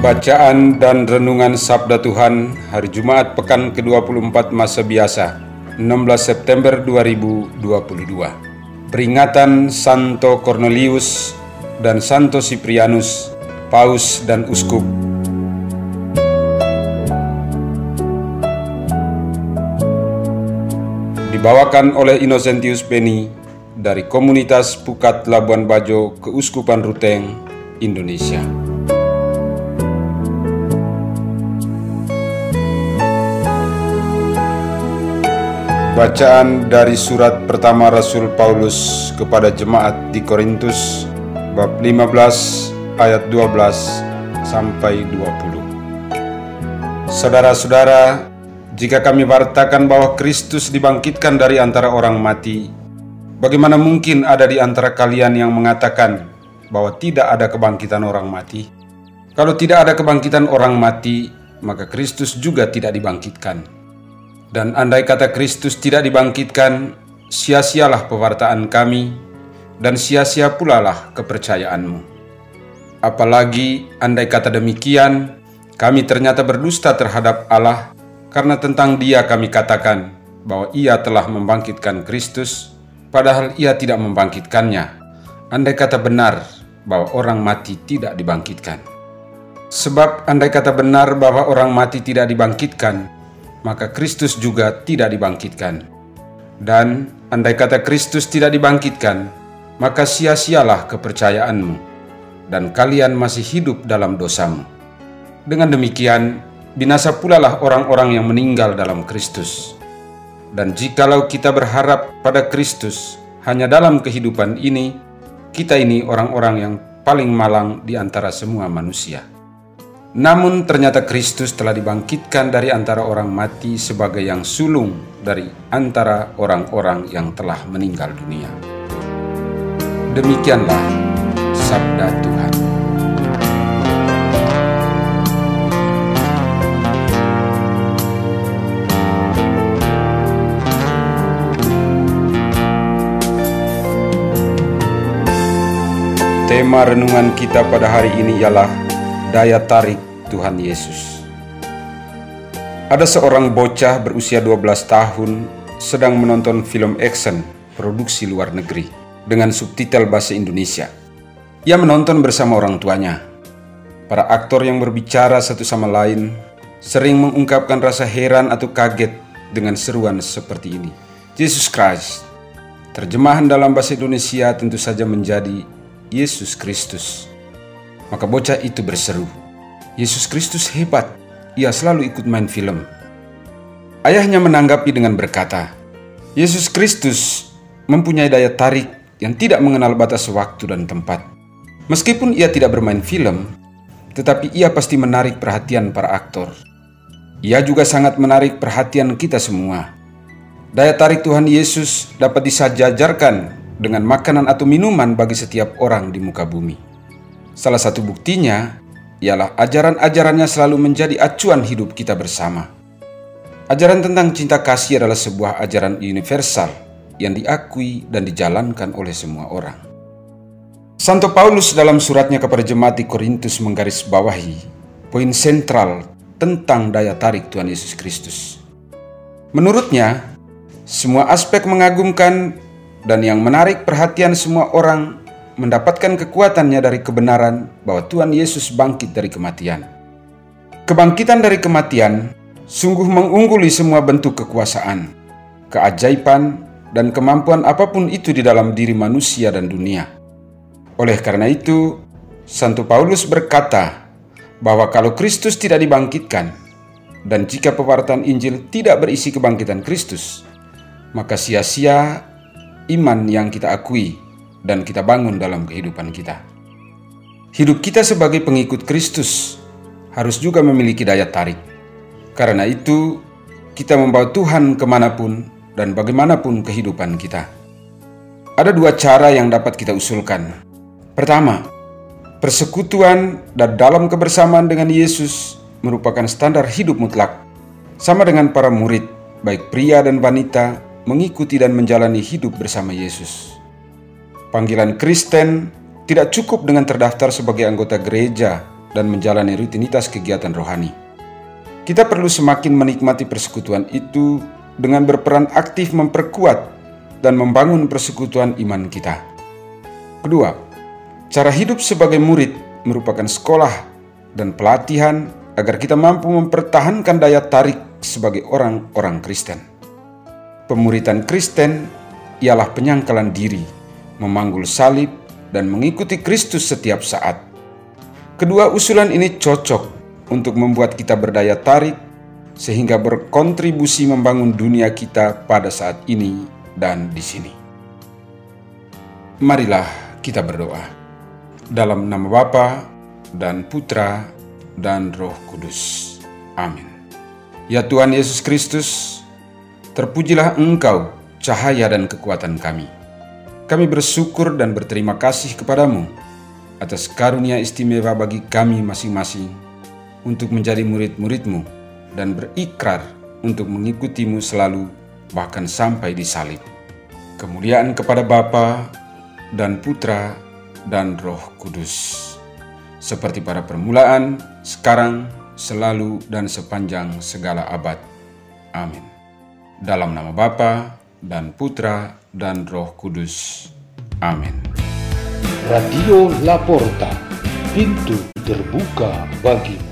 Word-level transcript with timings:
Bacaan 0.00 0.80
dan 0.80 1.04
Renungan 1.04 1.60
Sabda 1.60 2.00
Tuhan 2.00 2.56
Hari 2.72 2.88
Jumat 2.88 3.36
Pekan 3.36 3.68
ke-24 3.76 4.48
Masa 4.48 4.80
Biasa 4.80 5.36
16 5.76 5.84
September 6.16 6.80
2022 6.80 7.60
Peringatan 8.88 9.68
Santo 9.68 10.40
Cornelius 10.40 11.36
dan 11.84 12.00
Santo 12.00 12.40
Siprianus, 12.40 13.28
Paus 13.68 14.24
dan 14.24 14.48
Uskup 14.48 14.80
Dibawakan 21.28 21.92
oleh 21.92 22.24
Innocentius 22.24 22.80
Beni 22.80 23.28
dari 23.76 24.08
Komunitas 24.08 24.80
Pukat 24.80 25.28
Labuan 25.28 25.68
Bajo 25.68 26.16
Keuskupan 26.24 26.80
Ruteng, 26.80 27.36
Indonesia. 27.84 28.69
Bacaan 36.00 36.72
dari 36.72 36.96
surat 36.96 37.44
pertama 37.44 37.92
Rasul 37.92 38.32
Paulus 38.32 39.12
kepada 39.20 39.52
jemaat 39.52 39.92
di 40.08 40.24
Korintus 40.24 41.04
bab 41.52 41.76
15 41.84 42.96
ayat 42.96 43.28
12 43.28 44.40
sampai 44.40 45.04
20. 45.12 47.04
Saudara-saudara, 47.04 48.32
jika 48.80 49.04
kami 49.04 49.28
wartakan 49.28 49.92
bahwa 49.92 50.16
Kristus 50.16 50.72
dibangkitkan 50.72 51.36
dari 51.36 51.60
antara 51.60 51.92
orang 51.92 52.16
mati, 52.16 52.72
bagaimana 53.36 53.76
mungkin 53.76 54.24
ada 54.24 54.48
di 54.48 54.56
antara 54.56 54.96
kalian 54.96 55.36
yang 55.36 55.52
mengatakan 55.52 56.32
bahwa 56.72 56.96
tidak 56.96 57.28
ada 57.28 57.52
kebangkitan 57.52 58.08
orang 58.08 58.24
mati? 58.24 58.72
Kalau 59.36 59.52
tidak 59.52 59.84
ada 59.84 59.92
kebangkitan 59.92 60.48
orang 60.48 60.80
mati, 60.80 61.28
maka 61.60 61.84
Kristus 61.84 62.40
juga 62.40 62.72
tidak 62.72 62.96
dibangkitkan. 62.96 63.79
Dan 64.50 64.74
andai 64.74 65.06
kata 65.06 65.30
Kristus 65.30 65.78
tidak 65.78 66.02
dibangkitkan, 66.10 66.98
sia-sialah 67.30 68.10
pewartaan 68.10 68.66
kami, 68.66 69.14
dan 69.78 69.94
sia-sia 69.94 70.58
pula 70.58 70.82
lah 70.82 71.14
kepercayaanmu. 71.14 72.02
Apalagi 72.98 73.86
andai 74.02 74.26
kata 74.26 74.50
demikian, 74.50 75.38
kami 75.78 76.02
ternyata 76.02 76.42
berdusta 76.42 76.98
terhadap 76.98 77.46
Allah, 77.46 77.94
karena 78.34 78.58
tentang 78.58 78.98
dia 78.98 79.22
kami 79.22 79.46
katakan 79.46 80.18
bahwa 80.42 80.66
ia 80.74 80.98
telah 80.98 81.30
membangkitkan 81.30 82.02
Kristus, 82.02 82.74
padahal 83.14 83.54
ia 83.54 83.78
tidak 83.78 84.02
membangkitkannya. 84.02 84.98
Andai 85.54 85.78
kata 85.78 86.02
benar 86.02 86.42
bahwa 86.90 87.06
orang 87.14 87.38
mati 87.38 87.78
tidak 87.86 88.18
dibangkitkan. 88.18 88.82
Sebab 89.70 90.26
andai 90.26 90.50
kata 90.50 90.74
benar 90.74 91.14
bahwa 91.14 91.46
orang 91.46 91.70
mati 91.70 92.02
tidak 92.02 92.26
dibangkitkan, 92.26 93.19
maka 93.62 93.92
Kristus 93.92 94.36
juga 94.36 94.72
tidak 94.84 95.12
dibangkitkan. 95.12 95.84
Dan 96.60 97.08
andai 97.32 97.56
kata 97.56 97.80
Kristus 97.80 98.28
tidak 98.28 98.52
dibangkitkan, 98.52 99.28
maka 99.80 100.04
sia-sialah 100.04 100.84
kepercayaanmu, 100.88 101.76
dan 102.52 102.72
kalian 102.76 103.16
masih 103.16 103.40
hidup 103.40 103.88
dalam 103.88 104.20
dosamu. 104.20 104.60
Dengan 105.48 105.72
demikian, 105.72 106.44
binasa 106.76 107.16
pula 107.16 107.40
lah 107.40 107.64
orang-orang 107.64 108.20
yang 108.20 108.28
meninggal 108.28 108.76
dalam 108.76 109.08
Kristus. 109.08 109.72
Dan 110.52 110.76
jikalau 110.76 111.24
kita 111.30 111.54
berharap 111.54 112.20
pada 112.20 112.44
Kristus 112.50 113.16
hanya 113.48 113.64
dalam 113.70 114.04
kehidupan 114.04 114.60
ini, 114.60 114.92
kita 115.56 115.80
ini 115.80 116.04
orang-orang 116.04 116.54
yang 116.60 116.74
paling 117.06 117.32
malang 117.32 117.80
di 117.88 117.96
antara 117.96 118.28
semua 118.28 118.68
manusia. 118.68 119.39
Namun 120.10 120.66
ternyata 120.66 121.06
Kristus 121.06 121.54
telah 121.54 121.70
dibangkitkan 121.70 122.50
dari 122.50 122.66
antara 122.66 123.06
orang 123.06 123.30
mati 123.30 123.78
sebagai 123.78 124.18
yang 124.18 124.42
sulung 124.42 125.22
dari 125.22 125.46
antara 125.70 126.34
orang-orang 126.34 127.06
yang 127.14 127.30
telah 127.30 127.62
meninggal 127.70 128.10
dunia. 128.18 128.50
Demikianlah 130.10 130.82
sabda 131.54 132.10
Tuhan. 132.26 132.52
Tema 146.50 146.82
renungan 146.82 147.30
kita 147.38 147.62
pada 147.70 147.86
hari 147.86 148.10
ini 148.18 148.42
ialah 148.42 148.89
daya 149.30 149.62
tarik 149.62 149.98
Tuhan 150.26 150.58
Yesus. 150.58 151.22
Ada 152.90 153.06
seorang 153.06 153.54
bocah 153.54 154.02
berusia 154.02 154.42
12 154.42 154.58
tahun 154.90 155.46
sedang 155.78 156.18
menonton 156.18 156.66
film 156.66 156.98
action 156.98 157.46
produksi 157.78 158.26
luar 158.26 158.50
negeri 158.50 158.90
dengan 159.22 159.54
subtitle 159.54 160.10
bahasa 160.10 160.34
Indonesia. 160.34 160.90
Ia 161.62 161.78
menonton 161.78 162.18
bersama 162.18 162.58
orang 162.58 162.82
tuanya. 162.82 163.22
Para 164.10 164.26
aktor 164.26 164.66
yang 164.66 164.82
berbicara 164.82 165.38
satu 165.38 165.62
sama 165.62 165.86
lain 165.86 166.34
sering 166.82 167.14
mengungkapkan 167.14 167.78
rasa 167.78 168.02
heran 168.02 168.50
atau 168.50 168.74
kaget 168.74 169.14
dengan 169.54 169.78
seruan 169.78 170.18
seperti 170.18 170.74
ini. 170.74 170.90
Jesus 171.38 171.70
Christ. 171.70 172.26
Terjemahan 172.90 173.46
dalam 173.46 173.70
bahasa 173.70 173.94
Indonesia 173.94 174.50
tentu 174.58 174.74
saja 174.74 175.06
menjadi 175.06 175.62
Yesus 176.10 176.58
Kristus. 176.58 177.30
Maka 178.10 178.26
bocah 178.26 178.58
itu 178.60 178.82
berseru, 178.82 179.26
Yesus 179.94 180.26
Kristus 180.26 180.66
hebat, 180.74 181.06
ia 181.54 181.70
selalu 181.70 182.10
ikut 182.10 182.26
main 182.26 182.50
film. 182.50 182.82
Ayahnya 184.02 184.42
menanggapi 184.42 184.90
dengan 184.90 185.14
berkata, 185.14 185.70
Yesus 186.34 186.66
Kristus 186.66 187.50
mempunyai 187.86 188.26
daya 188.26 188.50
tarik 188.50 188.90
yang 189.22 189.38
tidak 189.38 189.62
mengenal 189.62 189.94
batas 189.94 190.26
waktu 190.26 190.70
dan 190.70 190.90
tempat. 190.90 191.22
Meskipun 191.86 192.34
ia 192.34 192.50
tidak 192.50 192.74
bermain 192.74 193.02
film, 193.02 193.46
tetapi 194.14 194.50
ia 194.54 194.70
pasti 194.74 194.98
menarik 194.98 195.38
perhatian 195.38 195.94
para 195.94 196.10
aktor. 196.10 196.50
Ia 197.46 197.62
juga 197.62 197.86
sangat 197.86 198.18
menarik 198.18 198.58
perhatian 198.58 199.14
kita 199.14 199.38
semua. 199.38 199.94
Daya 200.74 200.94
tarik 200.94 201.22
Tuhan 201.22 201.46
Yesus 201.46 202.10
dapat 202.18 202.46
disajajarkan 202.46 203.34
dengan 203.78 204.02
makanan 204.06 204.46
atau 204.50 204.66
minuman 204.66 205.18
bagi 205.18 205.34
setiap 205.34 205.78
orang 205.82 206.14
di 206.14 206.20
muka 206.22 206.46
bumi. 206.46 206.89
Salah 207.54 207.80
satu 207.82 208.00
buktinya 208.00 208.80
ialah 209.20 209.52
ajaran-ajarannya 209.58 210.48
selalu 210.48 210.76
menjadi 210.90 211.20
acuan 211.20 211.60
hidup 211.60 211.92
kita 211.92 212.16
bersama. 212.16 212.70
Ajaran 213.70 214.02
tentang 214.02 214.34
cinta 214.34 214.58
kasih 214.58 214.98
adalah 214.98 215.14
sebuah 215.14 215.62
ajaran 215.62 216.02
universal 216.02 216.72
yang 217.20 217.36
diakui 217.36 218.08
dan 218.08 218.26
dijalankan 218.26 218.90
oleh 218.96 219.14
semua 219.14 219.52
orang. 219.52 219.78
Santo 221.00 221.32
Paulus 221.32 221.72
dalam 221.72 221.96
suratnya 221.96 222.42
kepada 222.42 222.60
jemaat 222.60 222.98
di 222.98 223.04
Korintus 223.08 223.62
menggarisbawahi 223.62 224.80
poin 225.08 225.30
sentral 225.32 226.04
tentang 226.40 226.88
daya 226.88 227.14
tarik 227.14 227.52
Tuhan 227.52 227.68
Yesus 227.68 227.92
Kristus. 227.96 228.60
Menurutnya, 229.52 230.36
semua 230.88 231.28
aspek 231.28 231.66
mengagumkan 231.68 232.56
dan 233.04 233.20
yang 233.22 233.40
menarik 233.40 233.84
perhatian 233.84 234.34
semua 234.34 234.72
orang 234.74 235.20
mendapatkan 235.60 236.16
kekuatannya 236.16 236.80
dari 236.80 237.04
kebenaran 237.04 237.68
bahwa 237.84 238.08
Tuhan 238.08 238.32
Yesus 238.32 238.72
bangkit 238.72 239.12
dari 239.12 239.28
kematian. 239.28 239.84
Kebangkitan 240.88 241.44
dari 241.44 241.60
kematian 241.60 242.32
sungguh 242.64 243.04
mengungguli 243.04 243.68
semua 243.68 244.00
bentuk 244.00 244.40
kekuasaan, 244.40 245.12
keajaiban, 245.68 246.64
dan 246.96 247.12
kemampuan 247.12 247.68
apa 247.68 247.92
pun 247.92 248.08
itu 248.08 248.32
di 248.32 248.40
dalam 248.40 248.72
diri 248.72 248.96
manusia 248.96 249.52
dan 249.52 249.68
dunia. 249.68 250.08
Oleh 250.96 251.20
karena 251.20 251.44
itu, 251.44 252.00
Santo 252.48 252.88
Paulus 252.88 253.28
berkata 253.28 254.08
bahwa 254.64 254.88
kalau 254.88 255.12
Kristus 255.12 255.60
tidak 255.60 255.84
dibangkitkan, 255.84 256.56
dan 257.28 257.44
jika 257.44 257.76
pewartaan 257.76 258.24
Injil 258.24 258.72
tidak 258.72 259.04
berisi 259.04 259.28
kebangkitan 259.28 259.84
Kristus, 259.84 260.40
maka 261.12 261.36
sia-sia 261.36 262.24
iman 262.88 263.28
yang 263.28 263.52
kita 263.52 263.70
akui 263.76 264.29
dan 264.64 264.84
kita 264.84 265.00
bangun 265.00 265.40
dalam 265.40 265.64
kehidupan 265.64 266.12
kita. 266.12 266.40
Hidup 267.50 267.82
kita 267.82 268.06
sebagai 268.06 268.40
pengikut 268.46 268.86
Kristus 268.86 269.58
harus 270.14 270.38
juga 270.38 270.62
memiliki 270.62 271.02
daya 271.02 271.26
tarik. 271.26 271.58
Karena 272.38 272.62
itu, 272.66 273.18
kita 273.74 273.98
membawa 273.98 274.30
Tuhan 274.30 274.78
ke 274.78 274.86
mana 274.86 275.12
pun 275.14 275.46
dan 275.74 275.94
bagaimanapun 275.94 276.62
kehidupan 276.62 277.18
kita. 277.18 277.46
Ada 278.54 278.70
dua 278.76 278.94
cara 278.94 279.32
yang 279.32 279.48
dapat 279.48 279.74
kita 279.74 279.96
usulkan. 279.96 280.52
Pertama, 281.16 281.64
persekutuan 282.38 283.40
dan 283.56 283.74
dalam 283.74 284.06
kebersamaan 284.06 284.68
dengan 284.68 284.92
Yesus 284.92 285.58
merupakan 285.80 286.24
standar 286.28 286.68
hidup 286.68 287.00
mutlak, 287.00 287.40
sama 287.96 288.24
dengan 288.24 288.52
para 288.52 288.68
murid, 288.68 289.04
baik 289.44 289.72
pria 289.72 290.04
dan 290.04 290.20
wanita, 290.20 290.80
mengikuti 291.08 291.56
dan 291.56 291.72
menjalani 291.72 292.20
hidup 292.20 292.56
bersama 292.56 292.92
Yesus. 292.92 293.59
Panggilan 294.50 294.98
Kristen 294.98 295.70
tidak 296.10 296.34
cukup 296.34 296.66
dengan 296.66 296.82
terdaftar 296.82 297.30
sebagai 297.30 297.70
anggota 297.70 298.02
gereja 298.02 298.66
dan 298.90 299.06
menjalani 299.06 299.54
rutinitas 299.54 300.10
kegiatan 300.10 300.50
rohani. 300.50 300.90
Kita 301.86 302.02
perlu 302.02 302.26
semakin 302.26 302.74
menikmati 302.74 303.30
persekutuan 303.30 303.86
itu 303.94 304.42
dengan 304.74 305.06
berperan 305.06 305.46
aktif 305.54 305.94
memperkuat 305.94 306.58
dan 307.22 307.38
membangun 307.38 307.86
persekutuan 307.86 308.58
iman 308.58 308.90
kita. 308.90 309.22
Kedua, 310.26 310.50
cara 311.30 311.54
hidup 311.54 311.78
sebagai 311.78 312.18
murid 312.18 312.50
merupakan 312.82 313.30
sekolah 313.30 313.70
dan 314.34 314.50
pelatihan 314.50 315.30
agar 315.54 315.78
kita 315.78 315.94
mampu 315.94 316.26
mempertahankan 316.26 317.22
daya 317.22 317.38
tarik 317.46 318.02
sebagai 318.02 318.42
orang-orang 318.50 319.22
Kristen. 319.22 319.62
Pemuritan 320.66 321.22
Kristen 321.22 321.86
ialah 322.42 322.72
penyangkalan 322.74 323.30
diri, 323.30 323.79
memanggul 324.20 324.68
salib, 324.68 325.10
dan 325.50 325.66
mengikuti 325.66 326.22
Kristus 326.22 326.70
setiap 326.70 327.02
saat. 327.02 327.42
Kedua 328.38 328.70
usulan 328.70 329.10
ini 329.10 329.36
cocok 329.36 329.82
untuk 330.30 330.54
membuat 330.56 330.94
kita 330.94 331.18
berdaya 331.18 331.58
tarik 331.58 331.98
sehingga 332.54 332.96
berkontribusi 332.96 334.06
membangun 334.06 334.54
dunia 334.54 334.88
kita 334.94 335.44
pada 335.44 335.68
saat 335.68 336.00
ini 336.06 336.46
dan 336.78 337.10
di 337.10 337.20
sini. 337.20 337.52
Marilah 339.40 339.88
kita 340.24 340.44
berdoa. 340.44 340.84
Dalam 341.70 342.10
nama 342.10 342.26
Bapa 342.28 342.84
dan 343.32 343.64
Putra 343.64 344.26
dan 344.76 345.14
Roh 345.14 345.36
Kudus. 345.48 346.18
Amin. 346.58 346.86
Ya 347.70 347.86
Tuhan 347.86 348.10
Yesus 348.10 348.42
Kristus, 348.42 349.20
terpujilah 349.94 350.58
Engkau, 350.58 351.14
cahaya 351.38 351.86
dan 351.88 352.10
kekuatan 352.10 352.58
kami. 352.58 352.99
Kami 353.70 353.86
bersyukur 353.86 354.58
dan 354.58 354.74
berterima 354.74 355.14
kasih 355.14 355.54
kepadamu 355.54 356.10
atas 356.82 357.06
karunia 357.06 357.54
istimewa 357.54 358.18
bagi 358.18 358.42
kami 358.42 358.82
masing-masing 358.82 359.46
untuk 360.26 360.50
menjadi 360.50 360.82
murid-muridmu 360.82 361.62
dan 362.18 362.34
berikrar 362.34 362.98
untuk 363.46 363.70
mengikutimu 363.70 364.42
selalu 364.42 364.90
bahkan 365.30 365.70
sampai 365.70 366.18
di 366.18 366.26
salib. 366.26 366.58
Kemuliaan 367.38 367.94
kepada 367.94 368.26
Bapa 368.26 368.90
dan 369.54 369.78
Putra 369.78 370.34
dan 370.90 371.14
Roh 371.22 371.54
Kudus. 371.54 372.26
Seperti 372.98 373.38
pada 373.38 373.62
permulaan, 373.62 374.42
sekarang, 374.66 375.30
selalu, 375.54 376.18
dan 376.26 376.50
sepanjang 376.50 377.22
segala 377.22 377.70
abad. 377.70 378.02
Amin. 378.74 379.06
Dalam 379.78 380.10
nama 380.10 380.34
Bapa 380.34 380.98
dan 381.22 381.54
Putra 381.54 382.19
dan 382.30 382.66
Roh 382.66 382.94
Kudus. 382.94 383.68
Amin. 384.22 384.54
Radio 385.70 386.30
Laporta, 386.42 387.10
pintu 387.74 388.18
terbuka 388.42 389.26
bagimu. 389.42 389.89